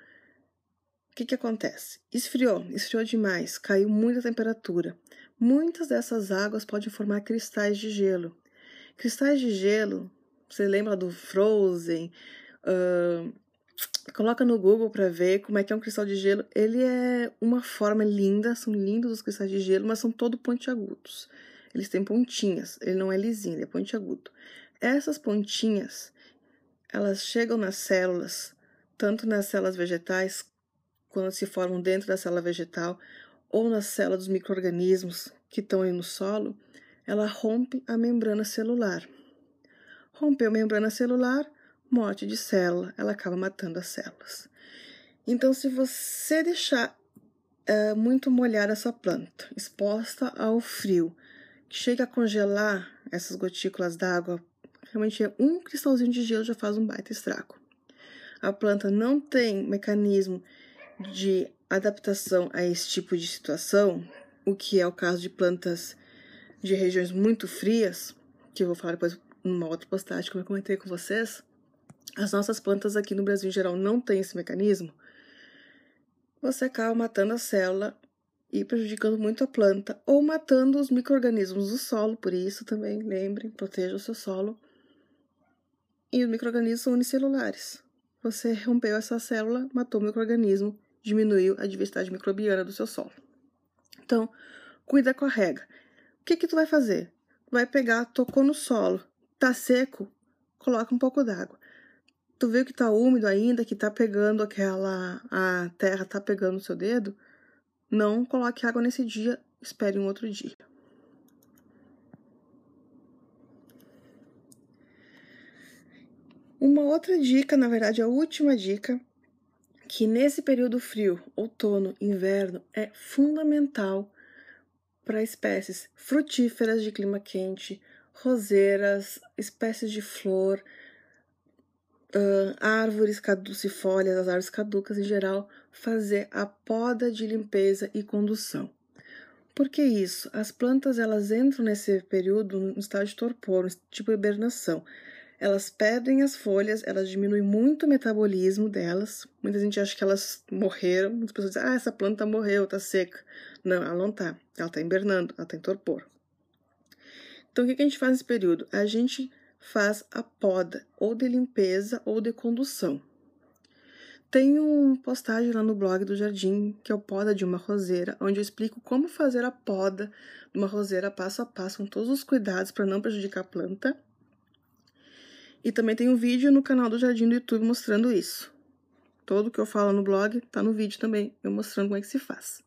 o 1.11 1.15
que, 1.17 1.25
que 1.25 1.35
acontece? 1.35 1.99
Esfriou, 2.13 2.65
esfriou 2.69 3.03
demais, 3.03 3.57
caiu 3.57 3.89
muita 3.89 4.21
temperatura. 4.21 4.97
Muitas 5.37 5.89
dessas 5.89 6.31
águas 6.31 6.63
podem 6.63 6.89
formar 6.89 7.19
cristais 7.19 7.77
de 7.77 7.89
gelo. 7.89 8.33
Cristais 8.95 9.41
de 9.41 9.51
gelo 9.51 10.09
você 10.49 10.67
lembra 10.67 10.95
do 10.95 11.11
Frozen? 11.11 12.11
Uh, 12.63 13.33
coloca 14.13 14.45
no 14.45 14.57
Google 14.57 14.89
para 14.89 15.09
ver 15.09 15.39
como 15.39 15.57
é 15.57 15.63
que 15.63 15.73
é 15.73 15.75
um 15.75 15.79
cristal 15.79 16.05
de 16.05 16.15
gelo. 16.15 16.45
Ele 16.55 16.81
é 16.81 17.31
uma 17.39 17.61
forma 17.61 18.03
linda, 18.03 18.55
são 18.55 18.73
lindos 18.73 19.11
os 19.11 19.21
cristais 19.21 19.49
de 19.49 19.59
gelo, 19.59 19.87
mas 19.87 19.99
são 19.99 20.11
todo 20.11 20.37
pontiagudos. 20.37 21.29
Eles 21.73 21.89
têm 21.89 22.03
pontinhas, 22.03 22.79
ele 22.81 22.95
não 22.95 23.11
é 23.11 23.17
lisinho, 23.17 23.55
ele 23.55 23.63
é 23.63 23.67
pontiagudo. 23.67 24.31
Essas 24.79 25.17
pontinhas, 25.17 26.11
elas 26.91 27.21
chegam 27.23 27.57
nas 27.57 27.75
células, 27.75 28.55
tanto 28.97 29.27
nas 29.27 29.47
células 29.47 29.75
vegetais, 29.75 30.45
quando 31.09 31.31
se 31.31 31.45
formam 31.45 31.81
dentro 31.81 32.07
da 32.07 32.17
célula 32.17 32.41
vegetal, 32.41 32.99
ou 33.49 33.69
nas 33.69 33.87
células 33.87 34.19
dos 34.19 34.27
micro-organismos 34.27 35.29
que 35.49 35.61
estão 35.61 35.81
aí 35.81 35.91
no 35.91 36.03
solo, 36.03 36.57
ela 37.05 37.25
rompe 37.25 37.83
a 37.87 37.97
membrana 37.97 38.43
celular. 38.43 39.07
Rompeu 40.19 40.47
a 40.47 40.51
membrana 40.51 40.89
celular, 40.89 41.45
morte 41.91 42.25
de 42.25 42.35
célula, 42.35 42.91
ela 42.97 43.11
acaba 43.11 43.37
matando 43.37 43.77
as 43.77 43.85
células. 43.85 44.49
Então, 45.27 45.53
se 45.53 45.69
você 45.69 46.41
deixar 46.41 46.97
é, 47.67 47.93
muito 47.93 48.31
molhar 48.31 48.67
essa 48.71 48.91
planta, 48.91 49.47
exposta 49.55 50.33
ao 50.35 50.59
frio, 50.59 51.15
que 51.69 51.77
chega 51.77 52.05
a 52.05 52.07
congelar 52.07 52.91
essas 53.11 53.37
gotículas 53.37 53.95
d'água, 53.95 54.43
realmente 54.91 55.23
é 55.23 55.31
um 55.37 55.59
cristalzinho 55.59 56.11
de 56.11 56.23
gelo 56.23 56.43
já 56.43 56.55
faz 56.55 56.79
um 56.79 56.85
baita 56.87 57.11
estrago. 57.11 57.55
A 58.41 58.51
planta 58.51 58.89
não 58.89 59.19
tem 59.19 59.63
mecanismo 59.67 60.41
de 61.13 61.47
adaptação 61.69 62.49
a 62.53 62.65
esse 62.65 62.89
tipo 62.89 63.15
de 63.15 63.27
situação, 63.27 64.03
o 64.43 64.55
que 64.55 64.79
é 64.79 64.87
o 64.87 64.91
caso 64.91 65.21
de 65.21 65.29
plantas 65.29 65.95
de 66.63 66.73
regiões 66.73 67.11
muito 67.11 67.47
frias, 67.47 68.15
que 68.55 68.63
eu 68.63 68.67
vou 68.67 68.75
falar 68.75 68.93
depois 68.93 69.19
numa 69.47 69.67
outra 69.67 69.87
postagem, 69.87 70.31
como 70.31 70.41
eu 70.41 70.47
comentei 70.47 70.77
com 70.77 70.87
vocês, 70.87 71.43
as 72.15 72.31
nossas 72.31 72.59
plantas 72.59 72.95
aqui 72.95 73.15
no 73.15 73.23
Brasil 73.23 73.49
em 73.49 73.53
geral 73.53 73.75
não 73.75 73.99
têm 73.99 74.19
esse 74.19 74.35
mecanismo, 74.35 74.93
você 76.41 76.65
acaba 76.65 76.93
matando 76.93 77.33
a 77.33 77.37
célula 77.37 77.97
e 78.51 78.63
prejudicando 78.63 79.17
muito 79.17 79.43
a 79.43 79.47
planta, 79.47 79.99
ou 80.05 80.21
matando 80.21 80.79
os 80.79 80.89
micro-organismos 80.89 81.71
do 81.71 81.77
solo, 81.77 82.15
por 82.15 82.33
isso 82.33 82.63
também, 82.63 83.01
lembrem, 83.01 83.49
proteja 83.49 83.95
o 83.95 83.99
seu 83.99 84.13
solo. 84.13 84.57
E 86.11 86.23
os 86.23 86.29
micro-organismos 86.29 86.81
são 86.81 86.93
unicelulares. 86.93 87.83
Você 88.23 88.53
rompeu 88.53 88.95
essa 88.95 89.19
célula, 89.19 89.67
matou 89.73 89.99
o 89.99 90.03
micro-organismo, 90.03 90.79
diminuiu 91.01 91.55
a 91.59 91.67
diversidade 91.67 92.11
microbiana 92.11 92.63
do 92.63 92.71
seu 92.71 92.87
solo. 92.87 93.11
Então, 94.03 94.29
cuida 94.85 95.13
com 95.13 95.25
a 95.25 95.29
rega. 95.29 95.67
O 96.21 96.23
que 96.23 96.37
que 96.37 96.47
tu 96.47 96.55
vai 96.55 96.65
fazer? 96.65 97.11
Vai 97.51 97.65
pegar, 97.65 98.05
tocou 98.05 98.43
no 98.43 98.53
solo, 98.53 99.01
Tá 99.39 99.53
seco? 99.53 100.11
Coloca 100.57 100.93
um 100.93 100.97
pouco 100.97 101.23
d'água. 101.23 101.59
Tu 102.39 102.49
viu 102.49 102.65
que 102.65 102.73
tá 102.73 102.89
úmido 102.89 103.27
ainda, 103.27 103.65
que 103.65 103.75
tá 103.75 103.89
pegando 103.89 104.43
aquela. 104.43 105.21
a 105.29 105.69
terra 105.77 106.05
tá 106.05 106.19
pegando 106.19 106.57
o 106.57 106.61
seu 106.61 106.75
dedo? 106.75 107.15
Não 107.89 108.25
coloque 108.25 108.65
água 108.65 108.81
nesse 108.81 109.05
dia, 109.05 109.39
espere 109.61 109.97
um 109.97 110.05
outro 110.05 110.29
dia. 110.29 110.57
Uma 116.59 116.81
outra 116.81 117.17
dica, 117.19 117.55
na 117.55 117.67
verdade, 117.67 118.01
a 118.01 118.07
última 118.07 118.57
dica, 118.57 118.99
que 119.87 120.07
nesse 120.07 120.41
período 120.41 120.79
frio, 120.79 121.23
outono, 121.35 121.95
inverno, 122.01 122.63
é 122.73 122.89
fundamental 122.93 124.11
para 125.05 125.23
espécies 125.23 125.87
frutíferas 125.95 126.83
de 126.83 126.91
clima 126.91 127.19
quente, 127.19 127.81
roseiras, 128.21 129.19
espécies 129.37 129.91
de 129.91 130.01
flor, 130.01 130.63
uh, 132.15 132.55
árvores 132.59 133.19
caducifólias, 133.19 134.17
as 134.17 134.27
árvores 134.27 134.49
caducas 134.49 134.97
em 134.97 135.03
geral, 135.03 135.49
fazer 135.71 136.27
a 136.31 136.45
poda 136.45 137.11
de 137.11 137.27
limpeza 137.27 137.89
e 137.93 138.01
condução. 138.03 138.69
Por 139.53 139.69
que 139.69 139.81
isso? 139.81 140.29
As 140.33 140.51
plantas 140.51 140.99
elas 140.99 141.31
entram 141.31 141.65
nesse 141.65 142.01
período 142.03 142.59
no 142.59 142.79
estado 142.79 143.05
de 143.05 143.15
torpor, 143.15 143.67
tipo 143.89 144.11
hibernação. 144.11 144.83
Elas 145.39 145.69
perdem 145.69 146.23
as 146.23 146.35
folhas, 146.35 146.83
elas 146.85 147.09
diminuem 147.09 147.43
muito 147.43 147.85
o 147.85 147.89
metabolismo 147.89 148.69
delas. 148.69 149.27
Muita 149.41 149.59
gente 149.59 149.79
acha 149.79 149.95
que 149.95 150.03
elas 150.03 150.43
morreram. 150.51 151.11
Muitas 151.11 151.31
pessoas 151.31 151.53
dizem, 151.53 151.69
ah, 151.69 151.75
essa 151.75 151.91
planta 151.91 152.25
morreu, 152.25 152.65
tá 152.65 152.79
seca. 152.79 153.19
Não, 153.63 153.83
ela 153.83 153.95
não 153.95 154.11
tá. 154.11 154.35
Ela 154.57 154.69
tá 154.69 154.81
hibernando, 154.81 155.33
ela 155.37 155.47
tá 155.47 155.55
em 155.55 155.59
torpor. 155.59 156.03
Então, 157.57 157.65
o 157.65 157.75
que 157.75 157.81
a 157.81 157.85
gente 157.85 157.97
faz 157.97 158.11
nesse 158.11 158.23
período? 158.23 158.67
A 158.71 158.85
gente 158.85 159.31
faz 159.59 160.03
a 160.11 160.21
poda, 160.21 160.85
ou 160.95 161.15
de 161.15 161.27
limpeza 161.27 161.99
ou 162.05 162.21
de 162.21 162.31
condução. 162.31 163.01
Tem 164.29 164.59
uma 164.59 164.95
postagem 164.97 165.51
lá 165.51 165.63
no 165.63 165.73
blog 165.73 166.05
do 166.05 166.15
Jardim, 166.15 166.77
que 166.83 166.91
é 166.91 166.95
o 166.95 166.99
Poda 166.99 167.33
de 167.33 167.43
uma 167.43 167.57
Roseira, 167.57 168.15
onde 168.21 168.37
eu 168.37 168.43
explico 168.43 168.79
como 168.81 169.07
fazer 169.07 169.43
a 169.43 169.49
poda 169.49 170.11
de 170.53 170.59
uma 170.59 170.67
roseira 170.67 171.09
passo 171.09 171.41
a 171.41 171.47
passo, 171.47 171.79
com 171.79 171.87
todos 171.87 172.09
os 172.09 172.23
cuidados 172.23 172.69
para 172.69 172.85
não 172.85 173.01
prejudicar 173.01 173.41
a 173.41 173.43
planta. 173.43 173.97
E 175.63 175.71
também 175.71 175.95
tem 175.95 176.09
um 176.09 176.15
vídeo 176.15 176.51
no 176.51 176.61
canal 176.61 176.91
do 176.91 176.99
Jardim 176.99 177.27
do 177.27 177.33
YouTube 177.33 177.65
mostrando 177.65 178.11
isso. 178.11 178.53
Todo 179.25 179.49
que 179.49 179.57
eu 179.57 179.65
falo 179.65 179.91
no 179.91 180.03
blog 180.03 180.39
tá 180.51 180.61
no 180.61 180.73
vídeo 180.73 180.99
também, 180.99 181.35
eu 181.43 181.49
mostrando 181.49 181.87
como 181.87 181.97
é 181.97 182.01
que 182.01 182.07
se 182.07 182.19
faz. 182.19 182.61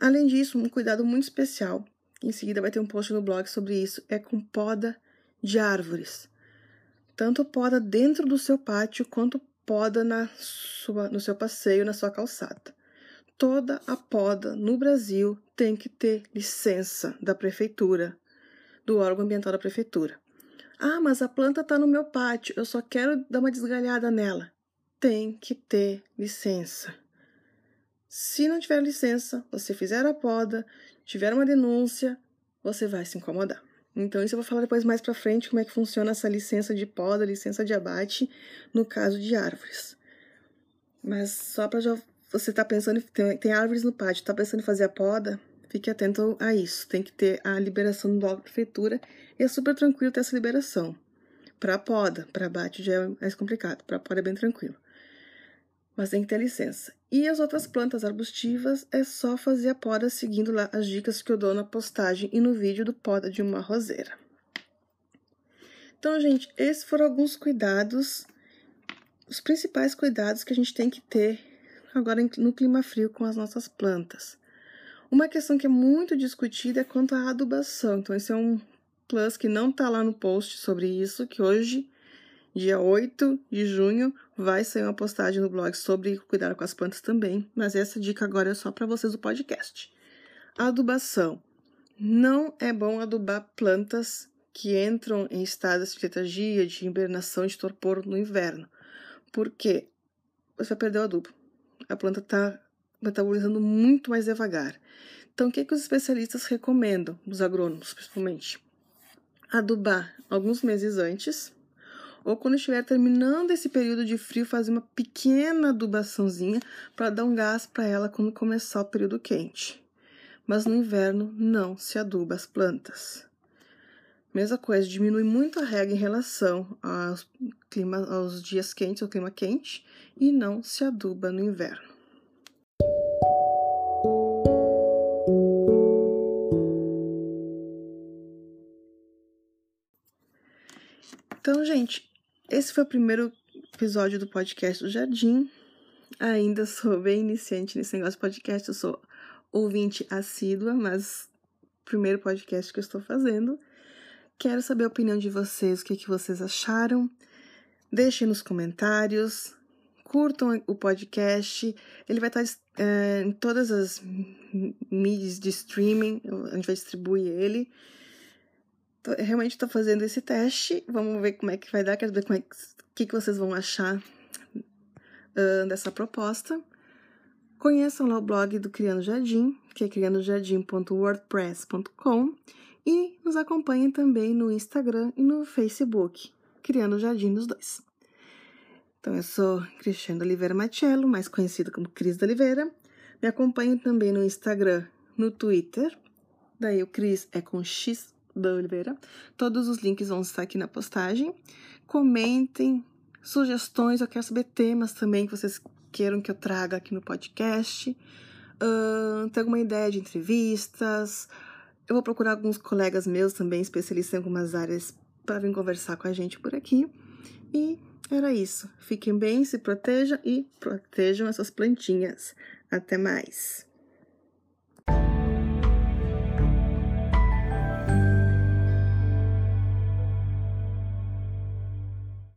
Além 0.00 0.26
disso, 0.26 0.58
um 0.58 0.68
cuidado 0.68 1.04
muito 1.04 1.22
especial, 1.22 1.84
em 2.22 2.32
seguida 2.32 2.60
vai 2.60 2.70
ter 2.70 2.80
um 2.80 2.86
post 2.86 3.12
no 3.12 3.22
blog 3.22 3.46
sobre 3.46 3.80
isso, 3.80 4.02
é 4.08 4.18
com 4.18 4.40
poda 4.40 4.96
de 5.42 5.58
árvores. 5.58 6.28
Tanto 7.16 7.44
poda 7.44 7.80
dentro 7.80 8.26
do 8.26 8.38
seu 8.38 8.58
pátio 8.58 9.06
quanto 9.06 9.40
poda 9.64 10.02
na 10.02 10.28
sua, 10.36 11.08
no 11.08 11.20
seu 11.20 11.34
passeio, 11.34 11.84
na 11.84 11.92
sua 11.92 12.10
calçada. 12.10 12.74
Toda 13.38 13.80
a 13.86 13.96
poda 13.96 14.54
no 14.54 14.76
Brasil 14.76 15.38
tem 15.56 15.76
que 15.76 15.88
ter 15.88 16.22
licença 16.34 17.16
da 17.22 17.34
prefeitura, 17.34 18.16
do 18.84 18.98
órgão 18.98 19.24
ambiental 19.24 19.52
da 19.52 19.58
prefeitura. 19.58 20.20
Ah, 20.78 21.00
mas 21.00 21.22
a 21.22 21.28
planta 21.28 21.60
está 21.60 21.78
no 21.78 21.86
meu 21.86 22.04
pátio, 22.04 22.54
eu 22.56 22.64
só 22.64 22.80
quero 22.80 23.24
dar 23.30 23.40
uma 23.40 23.50
desgalhada 23.50 24.10
nela. 24.10 24.50
Tem 24.98 25.32
que 25.32 25.54
ter 25.54 26.02
licença. 26.18 26.94
Se 28.08 28.48
não 28.48 28.58
tiver 28.58 28.82
licença, 28.82 29.44
você 29.52 29.72
fizer 29.72 30.04
a 30.04 30.12
poda, 30.12 30.66
tiver 31.10 31.34
uma 31.34 31.44
denúncia, 31.44 32.16
você 32.62 32.86
vai 32.86 33.04
se 33.04 33.18
incomodar. 33.18 33.60
Então, 33.96 34.22
isso 34.22 34.36
eu 34.36 34.38
vou 34.38 34.48
falar 34.48 34.60
depois 34.60 34.84
mais 34.84 35.00
para 35.00 35.12
frente 35.12 35.50
como 35.50 35.58
é 35.58 35.64
que 35.64 35.72
funciona 35.72 36.12
essa 36.12 36.28
licença 36.28 36.72
de 36.72 36.86
poda, 36.86 37.24
licença 37.24 37.64
de 37.64 37.74
abate 37.74 38.30
no 38.72 38.84
caso 38.84 39.18
de 39.18 39.34
árvores. 39.34 39.96
Mas 41.02 41.32
só 41.32 41.66
para 41.66 41.80
já 41.80 41.98
você 42.30 42.52
tá 42.52 42.64
pensando 42.64 43.02
tem, 43.02 43.36
tem 43.36 43.52
árvores 43.52 43.82
no 43.82 43.92
pátio, 43.92 44.22
tá 44.22 44.32
pensando 44.32 44.60
em 44.60 44.62
fazer 44.62 44.84
a 44.84 44.88
poda, 44.88 45.40
fique 45.68 45.90
atento 45.90 46.36
a 46.38 46.54
isso. 46.54 46.86
Tem 46.86 47.02
que 47.02 47.10
ter 47.10 47.40
a 47.42 47.58
liberação 47.58 48.16
do 48.16 48.24
órgão 48.24 48.42
prefeitura 48.42 49.00
e 49.36 49.42
é 49.42 49.48
super 49.48 49.74
tranquilo 49.74 50.12
ter 50.12 50.20
essa 50.20 50.36
liberação. 50.36 50.94
Para 51.58 51.76
poda, 51.76 52.28
para 52.32 52.46
abate 52.46 52.84
já 52.84 52.92
é 52.92 53.08
mais 53.20 53.34
complicado, 53.34 53.82
para 53.82 53.98
poda 53.98 54.20
é 54.20 54.22
bem 54.22 54.34
tranquilo. 54.36 54.76
Mas 56.00 56.08
tem 56.08 56.22
que 56.22 56.28
ter 56.28 56.38
licença. 56.38 56.94
E 57.12 57.28
as 57.28 57.40
outras 57.40 57.66
plantas 57.66 58.06
arbustivas 58.06 58.86
é 58.90 59.04
só 59.04 59.36
fazer 59.36 59.68
a 59.68 59.74
poda 59.74 60.08
seguindo 60.08 60.50
lá 60.50 60.66
as 60.72 60.86
dicas 60.86 61.20
que 61.20 61.30
eu 61.30 61.36
dou 61.36 61.52
na 61.52 61.62
postagem 61.62 62.30
e 62.32 62.40
no 62.40 62.54
vídeo 62.54 62.86
do 62.86 62.94
poda 62.94 63.30
de 63.30 63.42
uma 63.42 63.60
roseira. 63.60 64.10
Então, 65.98 66.18
gente, 66.18 66.48
esses 66.56 66.84
foram 66.84 67.04
alguns 67.04 67.36
cuidados, 67.36 68.26
os 69.28 69.42
principais 69.42 69.94
cuidados 69.94 70.42
que 70.42 70.54
a 70.54 70.56
gente 70.56 70.72
tem 70.72 70.88
que 70.88 71.02
ter 71.02 71.38
agora 71.94 72.26
no 72.38 72.50
clima 72.50 72.82
frio 72.82 73.10
com 73.10 73.26
as 73.26 73.36
nossas 73.36 73.68
plantas. 73.68 74.38
Uma 75.10 75.28
questão 75.28 75.58
que 75.58 75.66
é 75.66 75.68
muito 75.68 76.16
discutida 76.16 76.80
é 76.80 76.84
quanto 76.84 77.14
à 77.14 77.28
adubação. 77.28 77.98
Então, 77.98 78.16
esse 78.16 78.32
é 78.32 78.36
um 78.36 78.58
plus 79.06 79.36
que 79.36 79.50
não 79.50 79.68
está 79.68 79.90
lá 79.90 80.02
no 80.02 80.14
post 80.14 80.56
sobre 80.56 80.86
isso, 80.86 81.26
que 81.26 81.42
hoje 81.42 81.86
Dia 82.54 82.80
8 82.80 83.38
de 83.48 83.64
junho 83.64 84.12
vai 84.36 84.64
sair 84.64 84.82
uma 84.82 84.92
postagem 84.92 85.40
no 85.40 85.48
blog 85.48 85.72
sobre 85.74 86.18
cuidar 86.18 86.54
com 86.56 86.64
as 86.64 86.74
plantas 86.74 87.00
também, 87.00 87.48
mas 87.54 87.76
essa 87.76 88.00
dica 88.00 88.24
agora 88.24 88.50
é 88.50 88.54
só 88.54 88.72
para 88.72 88.86
vocês 88.86 89.12
do 89.12 89.18
podcast. 89.20 89.92
Adubação. 90.58 91.40
Não 91.98 92.52
é 92.58 92.72
bom 92.72 92.98
adubar 92.98 93.48
plantas 93.54 94.28
que 94.52 94.76
entram 94.76 95.28
em 95.30 95.44
estados 95.44 95.94
de 95.94 96.00
letargia, 96.02 96.66
de 96.66 96.86
hibernação, 96.86 97.46
de 97.46 97.56
torpor 97.56 98.04
no 98.04 98.18
inverno. 98.18 98.68
porque 99.30 99.88
Você 100.58 100.70
vai 100.70 100.78
perder 100.78 100.98
o 100.98 101.02
adubo. 101.02 101.32
A 101.88 101.96
planta 101.96 102.18
está 102.18 102.60
metabolizando 103.00 103.60
muito 103.60 104.10
mais 104.10 104.24
devagar. 104.24 104.78
Então, 105.32 105.48
o 105.48 105.52
que, 105.52 105.64
que 105.64 105.72
os 105.72 105.80
especialistas 105.80 106.46
recomendam, 106.46 107.18
os 107.24 107.40
agrônomos 107.40 107.94
principalmente? 107.94 108.58
Adubar 109.50 110.14
alguns 110.28 110.62
meses 110.62 110.98
antes, 110.98 111.52
ou 112.24 112.36
quando 112.36 112.54
estiver 112.54 112.84
terminando 112.84 113.50
esse 113.50 113.68
período 113.68 114.04
de 114.04 114.18
frio, 114.18 114.44
fazer 114.44 114.70
uma 114.70 114.82
pequena 114.94 115.70
adubaçãozinha 115.70 116.60
para 116.96 117.10
dar 117.10 117.24
um 117.24 117.34
gás 117.34 117.66
para 117.66 117.86
ela 117.86 118.08
quando 118.08 118.32
começar 118.32 118.80
o 118.80 118.84
período 118.84 119.18
quente. 119.18 119.82
Mas 120.46 120.66
no 120.66 120.74
inverno 120.74 121.32
não 121.36 121.76
se 121.76 121.98
aduba 121.98 122.34
as 122.34 122.46
plantas. 122.46 123.24
Mesma 124.32 124.56
coisa, 124.56 124.86
diminui 124.86 125.24
muito 125.24 125.58
a 125.58 125.64
rega 125.64 125.92
em 125.92 125.96
relação 125.96 126.78
aos, 126.80 127.26
clima, 127.68 127.98
aos 128.06 128.42
dias 128.42 128.72
quentes, 128.72 129.02
ao 129.02 129.08
clima 129.08 129.30
quente, 129.30 129.84
e 130.16 130.30
não 130.30 130.62
se 130.62 130.84
aduba 130.84 131.32
no 131.32 131.42
inverno. 131.42 131.90
Então, 141.40 141.64
gente, 141.64 142.09
esse 142.50 142.72
foi 142.72 142.82
o 142.82 142.86
primeiro 142.86 143.32
episódio 143.72 144.18
do 144.18 144.26
podcast 144.26 144.82
do 144.82 144.90
Jardim. 144.90 145.48
Ainda 146.18 146.66
sou 146.66 147.00
bem 147.00 147.20
iniciante 147.20 147.78
nesse 147.78 147.96
negócio 147.96 148.14
de 148.14 148.20
podcast, 148.20 148.68
eu 148.68 148.74
sou 148.74 149.00
ouvinte 149.52 150.04
assídua, 150.10 150.74
mas 150.74 151.28
primeiro 151.84 152.18
podcast 152.18 152.72
que 152.72 152.80
eu 152.80 152.82
estou 152.82 153.00
fazendo. 153.00 153.58
Quero 154.36 154.60
saber 154.62 154.84
a 154.84 154.88
opinião 154.88 155.16
de 155.16 155.30
vocês, 155.30 155.80
o 155.80 155.84
que, 155.84 155.96
que 155.96 156.08
vocês 156.08 156.42
acharam. 156.42 157.08
Deixem 157.92 158.26
nos 158.26 158.42
comentários, 158.42 159.54
curtam 160.02 160.60
o 160.66 160.74
podcast. 160.74 161.74
Ele 162.08 162.18
vai 162.18 162.30
estar 162.30 162.44
é, 162.78 163.22
em 163.24 163.30
todas 163.30 163.70
as 163.70 164.02
mídias 164.90 165.38
de 165.38 165.50
streaming, 165.50 166.20
a 166.50 166.56
gente 166.56 166.66
vai 166.66 166.74
distribuir 166.74 167.26
ele. 167.26 167.70
Tô, 169.02 169.12
realmente 169.12 169.52
estou 169.52 169.66
fazendo 169.68 170.02
esse 170.02 170.20
teste. 170.20 170.84
Vamos 170.88 171.22
ver 171.22 171.32
como 171.32 171.50
é 171.50 171.56
que 171.56 171.72
vai 171.72 171.82
dar. 171.82 171.96
Quero 171.96 172.12
ver 172.12 172.24
como 172.24 172.38
é 172.38 172.42
que, 172.94 173.06
que 173.06 173.12
vocês 173.12 173.38
vão 173.38 173.54
achar 173.54 173.96
uh, 174.56 175.66
dessa 175.68 175.90
proposta. 175.90 176.60
Conheçam 177.58 178.06
lá 178.06 178.18
o 178.18 178.22
blog 178.22 178.58
do 178.58 178.68
Criando 178.70 179.02
Jardim, 179.02 179.58
que 179.74 179.84
é 179.84 179.88
criandojardim.wordpress.com 179.88 182.34
e 182.86 183.18
nos 183.24 183.36
acompanhem 183.36 183.90
também 183.90 184.32
no 184.34 184.50
Instagram 184.50 185.12
e 185.16 185.22
no 185.22 185.44
Facebook, 185.44 186.32
Criando 186.62 186.98
Jardim 186.98 187.34
dos 187.34 187.46
dois. 187.46 187.82
Então, 188.98 189.14
eu 189.14 189.22
sou 189.22 189.62
Cristiano 189.78 190.22
Oliveira 190.22 190.54
Machello, 190.54 191.06
mais 191.08 191.28
conhecida 191.28 191.70
como 191.70 191.88
Cris 191.88 192.16
da 192.16 192.26
Oliveira. 192.26 192.70
Me 193.20 193.28
acompanhem 193.28 193.76
também 193.78 194.12
no 194.12 194.24
Instagram, 194.24 194.86
no 195.16 195.30
Twitter. 195.30 195.96
Daí 196.58 196.82
o 196.82 196.86
Cris 196.86 197.28
é 197.32 197.40
com 197.40 197.64
X 197.64 198.14
da 198.34 198.54
Oliveira. 198.54 198.96
Todos 199.36 199.68
os 199.68 199.78
links 199.78 200.08
vão 200.08 200.20
estar 200.20 200.42
aqui 200.42 200.58
na 200.58 200.68
postagem. 200.68 201.34
Comentem 201.86 202.84
sugestões, 203.22 204.00
eu 204.00 204.08
quero 204.08 204.24
saber 204.24 204.44
temas 204.44 204.92
também 204.92 205.26
que 205.26 205.36
vocês 205.36 205.60
queiram 205.92 206.20
que 206.20 206.30
eu 206.30 206.34
traga 206.34 206.76
aqui 206.76 206.94
no 206.94 207.00
podcast. 207.00 207.96
Uh, 208.56 209.28
tem 209.30 209.40
alguma 209.40 209.58
ideia 209.58 209.90
de 209.90 209.98
entrevistas? 209.98 211.28
Eu 211.88 211.94
vou 211.94 212.02
procurar 212.02 212.32
alguns 212.32 212.56
colegas 212.56 213.06
meus 213.06 213.32
também, 213.32 213.60
especialistas 213.60 214.14
em 214.14 214.16
algumas 214.18 214.54
áreas, 214.54 214.94
para 215.26 215.38
vir 215.38 215.52
conversar 215.52 215.96
com 215.96 216.06
a 216.06 216.12
gente 216.12 216.38
por 216.38 216.54
aqui. 216.54 216.88
E 217.52 217.78
era 218.10 218.32
isso. 218.32 218.68
Fiquem 218.78 219.16
bem, 219.18 219.44
se 219.44 219.58
protejam 219.58 220.18
e 220.24 220.46
protejam 220.58 221.26
essas 221.26 221.50
plantinhas. 221.50 222.34
Até 222.70 222.96
mais! 222.96 223.69